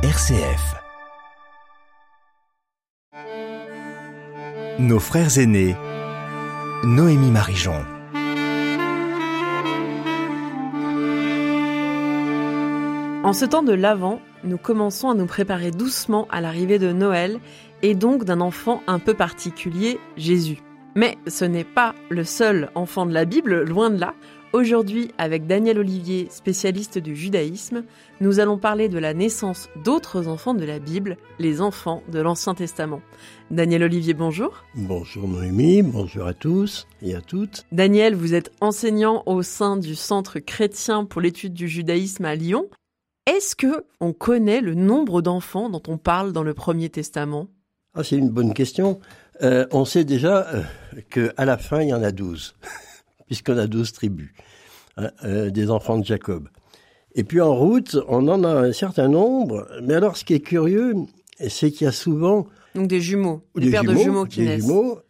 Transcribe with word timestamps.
RCF. 0.00 0.76
Nos 4.78 5.00
frères 5.00 5.38
aînés. 5.38 5.74
Noémie 6.84 7.32
Marijon. 7.32 7.84
En 13.24 13.32
ce 13.32 13.44
temps 13.44 13.64
de 13.64 13.72
l'Avent, 13.72 14.20
nous 14.44 14.56
commençons 14.56 15.10
à 15.10 15.14
nous 15.14 15.26
préparer 15.26 15.72
doucement 15.72 16.28
à 16.30 16.40
l'arrivée 16.40 16.78
de 16.78 16.92
Noël 16.92 17.40
et 17.82 17.96
donc 17.96 18.22
d'un 18.22 18.40
enfant 18.40 18.84
un 18.86 19.00
peu 19.00 19.14
particulier, 19.14 19.98
Jésus. 20.16 20.62
Mais 20.94 21.18
ce 21.26 21.44
n'est 21.44 21.64
pas 21.64 21.96
le 22.08 22.22
seul 22.22 22.70
enfant 22.76 23.04
de 23.04 23.12
la 23.12 23.24
Bible, 23.24 23.64
loin 23.64 23.90
de 23.90 23.98
là. 23.98 24.14
Aujourd'hui, 24.54 25.10
avec 25.18 25.46
Daniel 25.46 25.78
Olivier, 25.78 26.28
spécialiste 26.30 26.98
du 26.98 27.14
judaïsme, 27.14 27.84
nous 28.22 28.40
allons 28.40 28.56
parler 28.56 28.88
de 28.88 28.98
la 28.98 29.12
naissance 29.12 29.68
d'autres 29.84 30.26
enfants 30.26 30.54
de 30.54 30.64
la 30.64 30.78
Bible, 30.78 31.18
les 31.38 31.60
enfants 31.60 32.02
de 32.10 32.18
l'Ancien 32.18 32.54
Testament. 32.54 33.02
Daniel 33.50 33.82
Olivier, 33.82 34.14
bonjour. 34.14 34.64
Bonjour 34.74 35.28
Noémie, 35.28 35.82
bonjour 35.82 36.26
à 36.26 36.32
tous 36.32 36.86
et 37.02 37.14
à 37.14 37.20
toutes. 37.20 37.66
Daniel, 37.72 38.14
vous 38.14 38.32
êtes 38.32 38.50
enseignant 38.62 39.22
au 39.26 39.42
sein 39.42 39.76
du 39.76 39.94
Centre 39.94 40.38
chrétien 40.38 41.04
pour 41.04 41.20
l'étude 41.20 41.52
du 41.52 41.68
judaïsme 41.68 42.24
à 42.24 42.34
Lyon. 42.34 42.70
Est-ce 43.26 43.54
que 43.54 43.84
on 44.00 44.14
connaît 44.14 44.62
le 44.62 44.72
nombre 44.72 45.20
d'enfants 45.20 45.68
dont 45.68 45.82
on 45.88 45.98
parle 45.98 46.32
dans 46.32 46.42
le 46.42 46.54
Premier 46.54 46.88
Testament? 46.88 47.48
Ah, 47.94 48.02
C'est 48.02 48.16
une 48.16 48.30
bonne 48.30 48.54
question. 48.54 48.98
Euh, 49.42 49.66
on 49.72 49.84
sait 49.84 50.04
déjà 50.04 50.46
euh, 50.54 50.62
qu'à 51.10 51.44
la 51.44 51.58
fin, 51.58 51.82
il 51.82 51.90
y 51.90 51.94
en 51.94 52.02
a 52.02 52.12
douze, 52.12 52.54
puisqu'on 53.28 53.56
a 53.56 53.68
douze 53.68 53.92
tribus, 53.92 54.30
hein, 54.96 55.10
euh, 55.24 55.50
des 55.50 55.70
enfants 55.70 55.98
de 55.98 56.04
Jacob. 56.04 56.48
Et 57.14 57.22
puis 57.22 57.40
en 57.40 57.54
route, 57.54 57.96
on 58.08 58.26
en 58.28 58.42
a 58.42 58.48
un 58.48 58.72
certain 58.72 59.08
nombre. 59.08 59.68
Mais 59.82 59.94
alors, 59.94 60.16
ce 60.16 60.24
qui 60.24 60.34
est 60.34 60.40
curieux, 60.40 60.94
c'est 61.48 61.70
qu'il 61.70 61.84
y 61.84 61.88
a 61.88 61.92
souvent... 61.92 62.46
Donc 62.74 62.88
des 62.88 63.00
jumeaux, 63.00 63.42
des, 63.54 63.70
paires 63.70 63.84
de 63.84 63.94
jumeaux 63.94 64.24
qui 64.24 64.40
des 64.40 64.46
naissent. 64.46 64.66
Jumeaux, 64.66 65.00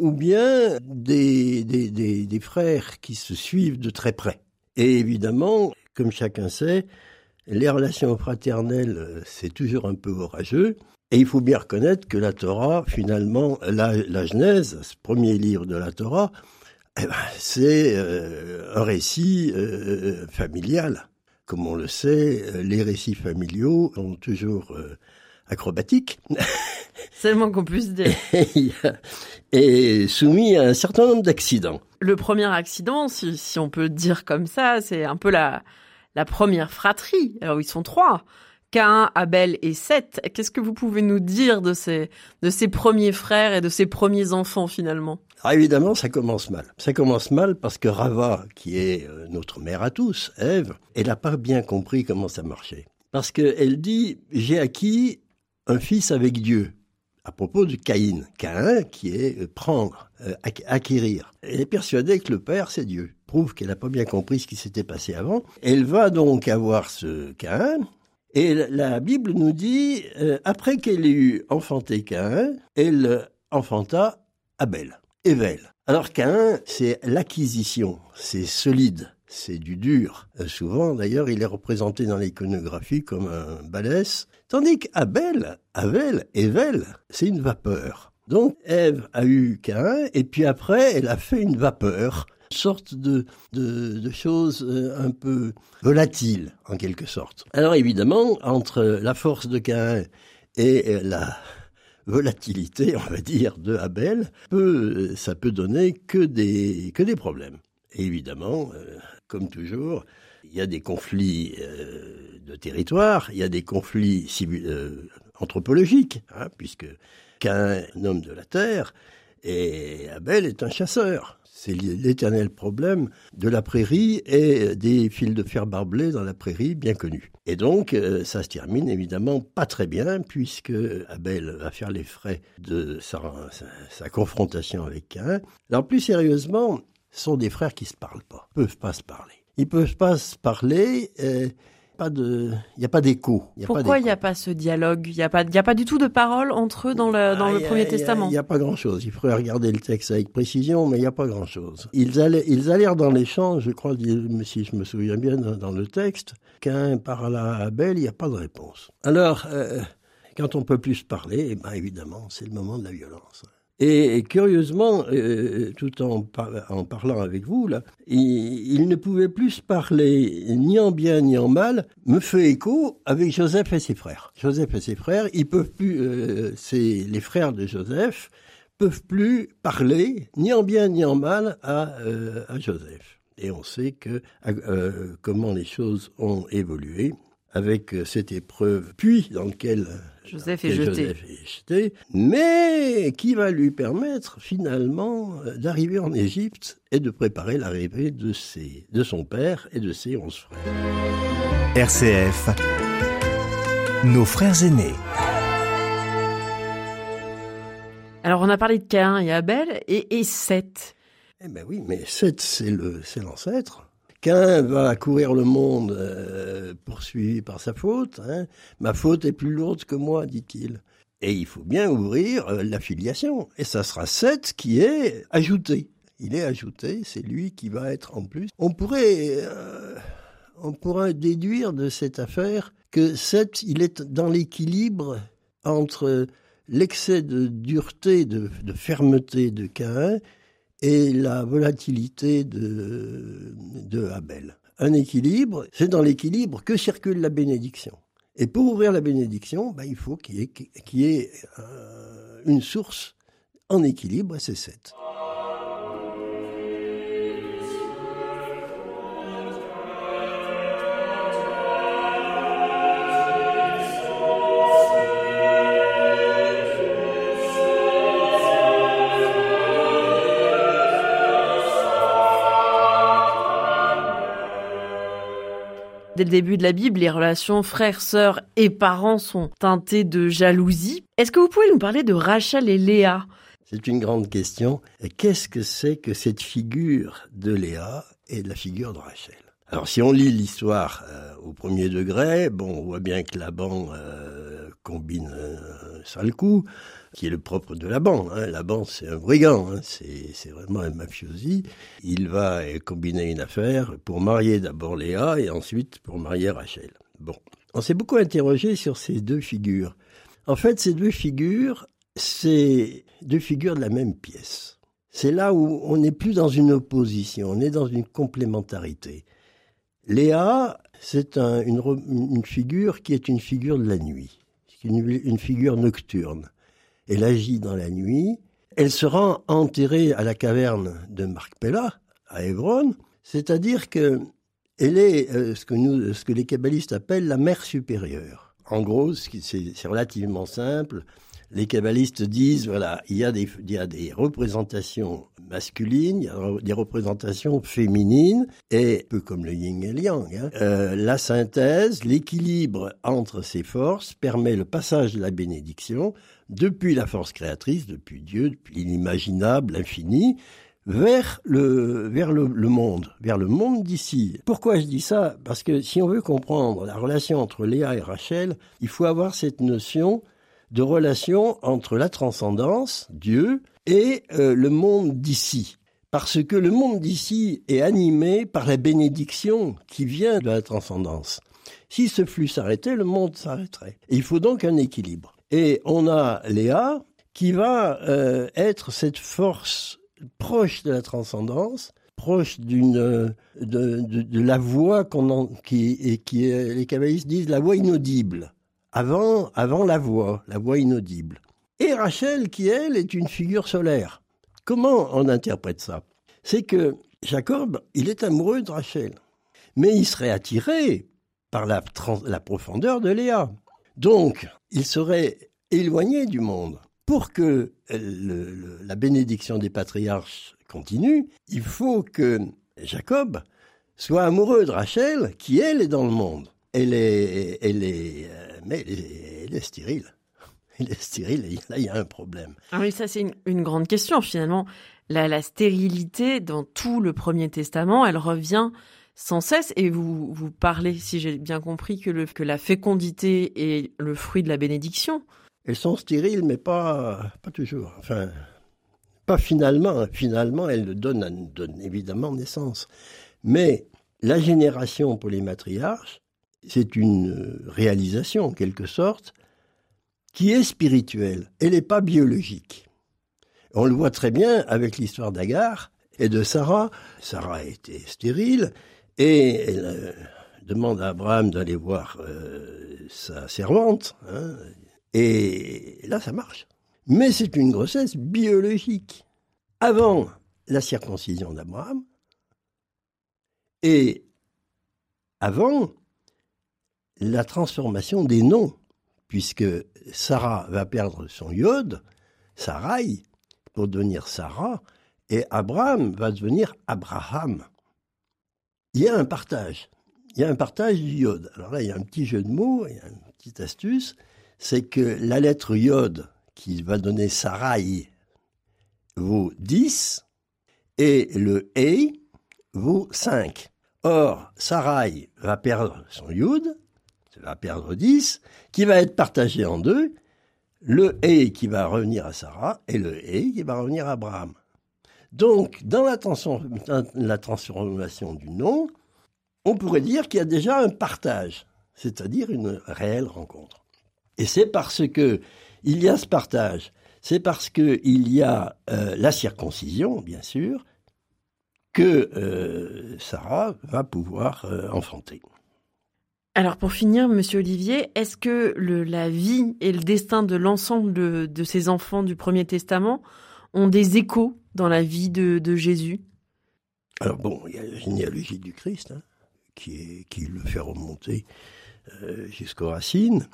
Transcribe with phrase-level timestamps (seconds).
[0.00, 4.40] ou bien des, des, des, des frères qui se suivent de très près.
[4.76, 6.86] Et évidemment, comme chacun sait,
[7.46, 10.76] les relations fraternelles, c'est toujours un peu orageux.
[11.10, 15.64] Et il faut bien reconnaître que la Torah, finalement, la, la Genèse, ce premier livre
[15.64, 16.32] de la Torah,
[16.98, 21.08] eh ben, c'est euh, un récit euh, familial.
[21.44, 24.98] Comme on le sait, les récits familiaux sont toujours euh,
[25.48, 26.18] acrobatiques.
[27.12, 28.14] C'est le moins qu'on puisse dire.
[29.52, 31.80] et soumis à un certain nombre d'accidents.
[32.00, 35.62] Le premier accident, si, si on peut dire comme ça, c'est un peu la,
[36.14, 37.38] la première fratrie.
[37.40, 38.24] Alors ils sont trois.
[38.70, 40.20] Cain, Abel et Seth.
[40.34, 42.10] Qu'est-ce que vous pouvez nous dire de ces,
[42.42, 45.20] de ces premiers frères et de ces premiers enfants finalement?
[45.42, 46.66] Ah, Évidemment, ça commence mal.
[46.78, 51.06] Ça commence mal parce que Rava, qui est euh, notre mère à tous, Ève, elle
[51.06, 52.86] n'a pas bien compris comment ça marchait.
[53.12, 55.20] Parce qu'elle dit, j'ai acquis
[55.66, 56.72] un fils avec Dieu
[57.26, 58.24] à propos de Caïn.
[58.38, 60.34] Caïn, qui est euh, prendre, euh,
[60.66, 61.32] acquérir.
[61.42, 63.14] Elle est persuadée que le père, c'est Dieu.
[63.26, 65.42] Prouve qu'elle n'a pas bien compris ce qui s'était passé avant.
[65.60, 67.88] Elle va donc avoir ce Caïn,
[68.36, 74.18] et la Bible nous dit, euh, après qu'elle ait eu enfanté Caïn, elle enfanta
[74.58, 75.72] Abel, Evel.
[75.86, 80.28] Alors Caïn, c'est l'acquisition, c'est solide, c'est du dur.
[80.38, 86.84] Euh, souvent, d'ailleurs, il est représenté dans l'iconographie comme un balès, tandis qu'Abel, Abel, Evel,
[87.08, 88.12] c'est une vapeur.
[88.28, 93.26] Donc Ève a eu Caïn, et puis après, elle a fait une vapeur sorte de,
[93.52, 95.52] de, choses euh, un peu
[95.82, 97.44] volatiles, en quelque sorte.
[97.52, 100.04] Alors évidemment, entre la force de Caïn
[100.56, 101.36] et euh, la
[102.06, 107.58] volatilité, on va dire, de Abel, peut, ça peut donner que des, que des problèmes.
[107.92, 110.04] Et évidemment, euh, comme toujours,
[110.44, 111.56] il y a des conflits
[112.46, 114.30] de territoire, il y a des conflits
[115.40, 116.86] anthropologiques, hein, puisque
[117.40, 118.94] Caïn, un homme de la terre,
[119.42, 121.38] et Abel est un chasseur.
[121.58, 126.74] C'est l'éternel problème de la prairie et des fils de fer barbelés dans la prairie
[126.74, 127.32] bien connus.
[127.46, 130.74] Et donc, euh, ça se termine évidemment pas très bien, puisque
[131.08, 133.22] Abel va faire les frais de sa,
[133.88, 135.40] sa, confrontation avec Cain.
[135.70, 139.32] Alors, plus sérieusement, ce sont des frères qui se parlent pas, peuvent pas se parler.
[139.56, 141.10] Ils peuvent pas se parler.
[141.20, 141.48] Euh,
[141.96, 143.44] pas de, il n'y a pas d'écho.
[143.64, 145.06] Pourquoi il n'y a pas ce dialogue?
[145.08, 147.36] Il n'y a pas, il a pas du tout de parole entre eux dans le
[147.36, 148.26] dans le Premier Testament.
[148.26, 149.04] Il n'y a, pas grand chose.
[149.04, 151.88] Il faudrait regarder le texte avec précision, mais il n'y a pas grand chose.
[151.92, 153.94] Ils allaient, ils allèrent dans l'échange, je crois,
[154.44, 158.12] si je me souviens bien dans, le texte, qu'un parle à Abel, il n'y a
[158.12, 158.90] pas de réponse.
[159.02, 159.80] Alors, euh,
[160.36, 163.42] quand on peut plus parler, eh ben évidemment, c'est le moment de la violence.
[163.78, 166.26] Et curieusement, euh, tout en,
[166.70, 171.48] en, parlant avec vous, là, il, ne pouvait plus parler ni en bien ni en
[171.48, 174.32] mal, me fait écho avec Joseph et ses frères.
[174.34, 178.30] Joseph et ses frères, ils peuvent plus, euh, c'est les frères de Joseph,
[178.78, 183.20] peuvent plus parler ni en bien ni en mal à, euh, à Joseph.
[183.36, 184.22] Et on sait que
[185.20, 187.12] comment les choses ont évolué
[187.52, 189.86] avec euh, cette épreuve, puis dans lequel
[190.24, 191.14] Joseph est, jeté.
[191.44, 191.94] jeté.
[192.12, 198.32] mais qui va lui permettre finalement euh, d'arriver en Égypte et de préparer l'arrivée de,
[198.32, 200.58] ses, de son père et de ses onze frères.
[201.76, 202.48] RCF,
[204.04, 204.94] nos frères aînés.
[208.22, 210.96] Alors on a parlé de Cain et Abel et, et Seth.
[211.44, 213.85] Eh ben oui, mais Seth c'est le c'est l'ancêtre.
[214.26, 218.20] Cain va courir le monde euh, poursuivi par sa faute.
[218.28, 218.48] Hein.
[218.80, 220.82] Ma faute est plus lourde que moi, dit-il.
[221.20, 223.48] Et il faut bien ouvrir euh, l'affiliation.
[223.56, 225.90] Et ça sera Seth qui est ajouté.
[226.18, 228.48] Il est ajouté, c'est lui qui va être en plus.
[228.58, 229.94] On pourrait, euh,
[230.60, 235.20] on pourra déduire de cette affaire que Seth, il est dans l'équilibre
[235.62, 236.26] entre
[236.66, 240.18] l'excès de dureté, de, fermeté de Cain
[240.82, 243.54] et la volatilité de,
[244.12, 244.58] Abel.
[244.78, 247.96] Un équilibre, c'est dans l'équilibre que circule la bénédiction.
[248.36, 253.14] Et pour ouvrir la bénédiction, bah, il faut qu'il y ait, euh, une source
[253.68, 254.92] en équilibre, c'est cette.
[276.16, 280.30] Dès le début de la Bible, les relations frères, sœurs et parents sont teintées de
[280.30, 281.04] jalousie.
[281.18, 283.26] Est-ce que vous pouvez nous parler de Rachel et Léa?
[283.66, 284.80] C'est une grande question.
[285.18, 289.36] Qu'est-ce que c'est que cette figure de Léa et de la figure de Rachel?
[289.68, 294.70] Alors si on lit l'histoire euh, au premier degré, on voit bien que Laban euh,
[294.84, 295.75] combine un
[296.06, 296.64] sale coup,
[297.14, 298.28] qui est le propre de Laban.
[298.30, 298.46] Hein.
[298.46, 299.80] Laban, c'est un brigand, hein.
[299.82, 301.64] c'est vraiment un mafiosi.
[302.02, 306.90] Il va combiner une affaire pour marier d'abord Léa et ensuite pour marier Rachel.
[307.18, 307.36] Bon,
[307.74, 309.96] on s'est beaucoup interrogé sur ces deux figures.
[310.46, 314.78] En fait, ces deux figures, c'est deux figures de la même pièce.
[315.10, 319.24] C'est là où on n'est plus dans une opposition, on est dans une complémentarité.
[320.06, 324.40] Léa, c'est une, figure qui est une figure de la nuit,
[324.86, 326.50] une, figure nocturne.
[327.08, 328.38] Elle agit dans la nuit.
[328.76, 331.94] Elle sera enterrée à la caverne de Marc-Pella,
[332.28, 334.20] à Hébron, c'est-à-dire que
[334.78, 338.54] elle est euh, ce, que nous, ce que les kabbalistes appellent la mère supérieure.
[338.68, 341.04] En gros, c'est relativement simple
[341.50, 346.24] les kabbalistes disent, voilà, il y, a des, il y a des représentations masculines, il
[346.24, 350.96] y a des représentations féminines, et peu comme le yin et le yang, hein, euh,
[350.96, 356.14] la synthèse, l'équilibre entre ces forces permet le passage de la bénédiction
[356.48, 360.36] depuis la force créatrice, depuis Dieu, depuis l'inimaginable, l'infini,
[360.86, 364.38] vers le, vers le, le, monde, vers le monde d'ici.
[364.44, 365.36] Pourquoi je dis ça?
[365.44, 369.34] Parce que si on veut comprendre la relation entre Léa et Rachel, il faut avoir
[369.34, 370.22] cette notion
[370.70, 375.76] de relation entre la transcendance, Dieu, et euh, le monde d'ici.
[376.10, 381.40] Parce que le monde d'ici est animé par la bénédiction qui vient de la transcendance.
[381.88, 383.98] Si ce flux s'arrêtait, le monde s'arrêterait.
[384.08, 385.36] Il faut donc un équilibre.
[385.50, 389.98] Et on a Léa qui va euh, être cette force
[390.38, 397.50] proche de la transcendance, proche d'une de, la voix qu'on qui, qui les kabbalistes disent
[397.50, 398.54] la voix inaudible
[398.96, 401.42] avant, avant la voix, la voix inaudible.
[401.80, 404.22] Et Rachel, qui elle est une figure solaire.
[404.64, 406.02] Comment on interprète ça?
[406.42, 409.14] C'est que Jacob, il est amoureux de Rachel,
[409.76, 411.08] mais il serait attiré
[411.50, 411.82] par la,
[412.40, 413.52] profondeur de Léa.
[413.98, 416.80] Donc, il serait éloigné du monde.
[417.04, 422.40] Pour que la bénédiction des patriarches continue, il faut que
[422.82, 423.42] Jacob
[423.96, 426.48] soit amoureux de Rachel, qui elle est dans le monde.
[426.72, 428.84] Elle est, elle est euh, mais
[429.44, 430.04] elle est, stérile.
[430.78, 432.54] Il est stérile et là, il y a un problème.
[432.72, 434.66] Ah oui, ça, c'est une, grande question, finalement.
[435.08, 438.70] La, stérilité, dans tout le Premier Testament, elle revient
[439.14, 439.72] sans cesse.
[439.76, 444.14] Et vous, vous parlez, si j'ai bien compris, que, le, que la fécondité est le
[444.14, 445.22] fruit de la bénédiction.
[445.64, 447.94] Elles sont stériles, mais pas, pas toujours.
[447.98, 448.28] Enfin,
[449.24, 450.06] pas finalement.
[450.12, 452.86] Finalement, elles donnent, donnent évidemment naissance.
[453.44, 453.86] Mais
[454.20, 456.20] la génération pour les matriarches,
[456.66, 459.34] c'est une réalisation en quelque sorte
[460.32, 462.86] qui est spirituelle, elle n'est pas biologique.
[463.74, 466.90] On le voit très bien avec l'histoire d'Agar et de Sarah.
[467.20, 468.72] Sarah était stérile
[469.18, 470.12] et elle euh,
[470.62, 474.14] demande à Abraham d'aller voir euh, sa servante.
[474.28, 474.56] Hein,
[475.14, 476.66] et là, ça marche.
[477.06, 479.24] Mais c'est une grossesse biologique.
[479.80, 480.28] Avant
[480.68, 482.02] la circoncision d'Abraham
[483.82, 484.24] et
[485.40, 485.92] avant
[487.18, 488.74] la transformation des noms,
[489.28, 489.64] puisque
[490.12, 492.02] Sarah va perdre son yod,
[492.54, 493.22] Sarai,
[493.72, 494.82] pour devenir Sarah,
[495.28, 497.64] et Abraham va devenir Abraham.
[498.94, 499.90] Il y a un partage.
[500.34, 501.50] Il y a un partage du yod.
[501.54, 503.60] Alors là, il y a un petit jeu de mots, il y a une petite
[503.60, 504.16] astuce,
[504.58, 508.10] c'est que la lettre yod qui va donner Sarai
[509.16, 510.24] vaut 10
[510.98, 512.12] et le e
[512.72, 513.70] vaut 5.
[514.02, 516.30] Or, Sarai va perdre son
[517.36, 518.40] yod va perdre 10,
[518.72, 520.14] qui va être partagé en deux,
[520.80, 524.52] le et qui va revenir à Sarah et le et qui va revenir à Abraham.
[525.32, 526.16] Donc, dans la,
[527.38, 528.88] transformation du nom,
[529.64, 533.84] on pourrait dire qu'il y a déjà un partage, c'est-à-dire une réelle rencontre.
[534.38, 535.40] Et c'est parce que
[535.82, 540.84] il y a ce partage, c'est parce qu'il y a euh, la circoncision, bien sûr,
[541.92, 545.40] que euh, Sarah va pouvoir euh, enfanter.
[546.56, 551.64] Alors pour finir, Monsieur Olivier, est-ce que la vie et le destin de l'ensemble de,
[551.64, 553.22] ces enfants du Premier Testament
[553.74, 556.22] ont des échos dans la vie de, Jésus?
[557.20, 559.20] Alors bon, il y a la généalogie du Christ hein,
[559.74, 561.44] qui, le fait remonter
[562.46, 563.46] jusqu'aux racines.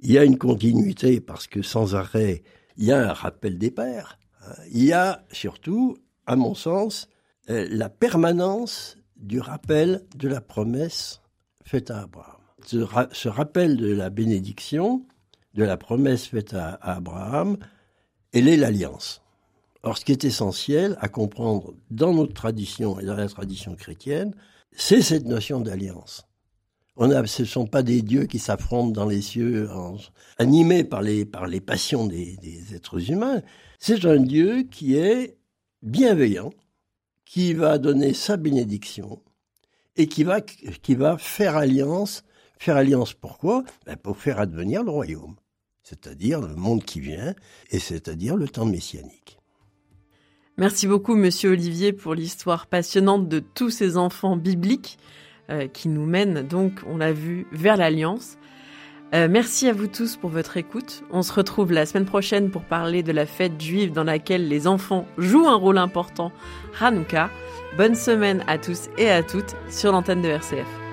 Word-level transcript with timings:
Il 0.00 0.10
y 0.10 0.16
a 0.16 0.24
une 0.24 0.38
continuité 0.38 1.20
parce 1.20 1.48
que 1.48 1.60
sans 1.60 1.96
arrêt, 1.96 2.42
il 2.78 2.86
y 2.86 2.92
a 2.92 3.10
un 3.10 3.12
rappel 3.12 3.58
des 3.58 3.70
pères. 3.70 4.18
Hein. 4.40 4.54
Il 4.70 4.84
y 4.84 4.94
a 4.94 5.22
surtout, 5.32 5.98
à 6.24 6.34
mon 6.34 6.54
sens, 6.54 7.10
euh, 7.50 7.68
la 7.70 7.90
permanence 7.90 8.96
du 9.16 9.38
rappel 9.38 10.06
de 10.16 10.28
la 10.28 10.40
promesse 10.40 11.20
faite 11.62 11.90
à 11.90 12.04
Abraham. 12.04 12.37
Ce, 12.64 13.28
rappel 13.28 13.76
de 13.76 13.92
la 13.92 14.10
bénédiction, 14.10 15.04
de 15.54 15.64
la 15.64 15.76
promesse 15.76 16.26
faite 16.26 16.54
à, 16.54 16.74
Abraham, 16.82 17.56
elle 18.32 18.48
est 18.48 18.56
l'alliance. 18.56 19.22
Or, 19.82 19.96
ce 19.96 20.04
qui 20.04 20.12
est 20.12 20.24
essentiel 20.24 20.96
à 21.00 21.08
comprendre 21.08 21.74
dans 21.90 22.12
notre 22.12 22.34
tradition 22.34 22.98
et 22.98 23.04
dans 23.04 23.16
la 23.16 23.28
tradition 23.28 23.74
chrétienne, 23.74 24.34
c'est 24.72 25.02
cette 25.02 25.24
notion 25.24 25.60
d'alliance. 25.60 26.28
Ce 26.98 27.42
ne 27.42 27.46
sont 27.46 27.66
pas 27.66 27.84
des 27.84 28.02
dieux 28.02 28.26
qui 28.26 28.40
s'affrontent 28.40 28.90
dans 28.90 29.06
les 29.06 29.22
cieux, 29.22 29.68
animés 30.36 30.82
par 30.82 31.00
les, 31.00 31.24
passions 31.60 32.06
des, 32.06 32.74
êtres 32.74 33.10
humains. 33.10 33.40
C'est 33.78 34.04
un 34.04 34.18
Dieu 34.18 34.64
qui 34.64 34.96
est 34.96 35.36
bienveillant, 35.82 36.50
qui 37.24 37.54
va 37.54 37.78
donner 37.78 38.14
sa 38.14 38.36
bénédiction 38.36 39.22
et 39.94 40.08
qui 40.08 40.24
va 40.24 41.18
faire 41.18 41.56
alliance. 41.56 42.24
Faire 42.58 42.76
alliance 42.76 43.14
pourquoi? 43.14 43.64
Ben 43.86 43.96
Pour 43.96 44.18
faire 44.18 44.40
advenir 44.40 44.82
le 44.82 44.90
royaume, 44.90 45.36
c'est-à-dire 45.82 46.40
le 46.40 46.54
monde 46.54 46.84
qui 46.84 47.00
vient, 47.00 47.34
et 47.70 47.78
c'est-à-dire 47.78 48.36
le 48.36 48.48
temps 48.48 48.66
messianique. 48.66 49.38
Merci 50.56 50.88
beaucoup, 50.88 51.14
Monsieur 51.14 51.50
Olivier, 51.50 51.92
pour 51.92 52.14
l'histoire 52.14 52.66
passionnante 52.66 53.28
de 53.28 53.38
tous 53.38 53.70
ces 53.70 53.96
enfants 53.96 54.36
bibliques. 54.36 54.98
Euh, 55.50 55.66
qui 55.66 55.88
nous 55.88 56.04
mène 56.04 56.46
donc, 56.46 56.72
on 56.86 56.98
l'a 56.98 57.12
vu, 57.12 57.46
vers 57.52 57.78
l'Alliance. 57.78 58.36
Euh, 59.14 59.28
merci 59.30 59.66
à 59.66 59.72
vous 59.72 59.86
tous 59.86 60.16
pour 60.16 60.28
votre 60.28 60.58
écoute. 60.58 61.02
On 61.10 61.22
se 61.22 61.32
retrouve 61.32 61.72
la 61.72 61.86
semaine 61.86 62.04
prochaine 62.04 62.50
pour 62.50 62.64
parler 62.64 63.02
de 63.02 63.12
la 63.12 63.24
fête 63.24 63.58
juive 63.58 63.92
dans 63.92 64.04
laquelle 64.04 64.46
les 64.46 64.66
enfants 64.66 65.06
jouent 65.16 65.48
un 65.48 65.54
rôle 65.54 65.78
important, 65.78 66.32
Hanouka. 66.78 67.30
Bonne 67.78 67.94
semaine 67.94 68.44
à 68.46 68.58
tous 68.58 68.90
et 68.98 69.08
à 69.08 69.22
toutes 69.22 69.56
sur 69.70 69.92
l'antenne 69.92 70.20
de 70.20 70.28
RCF. 70.28 70.87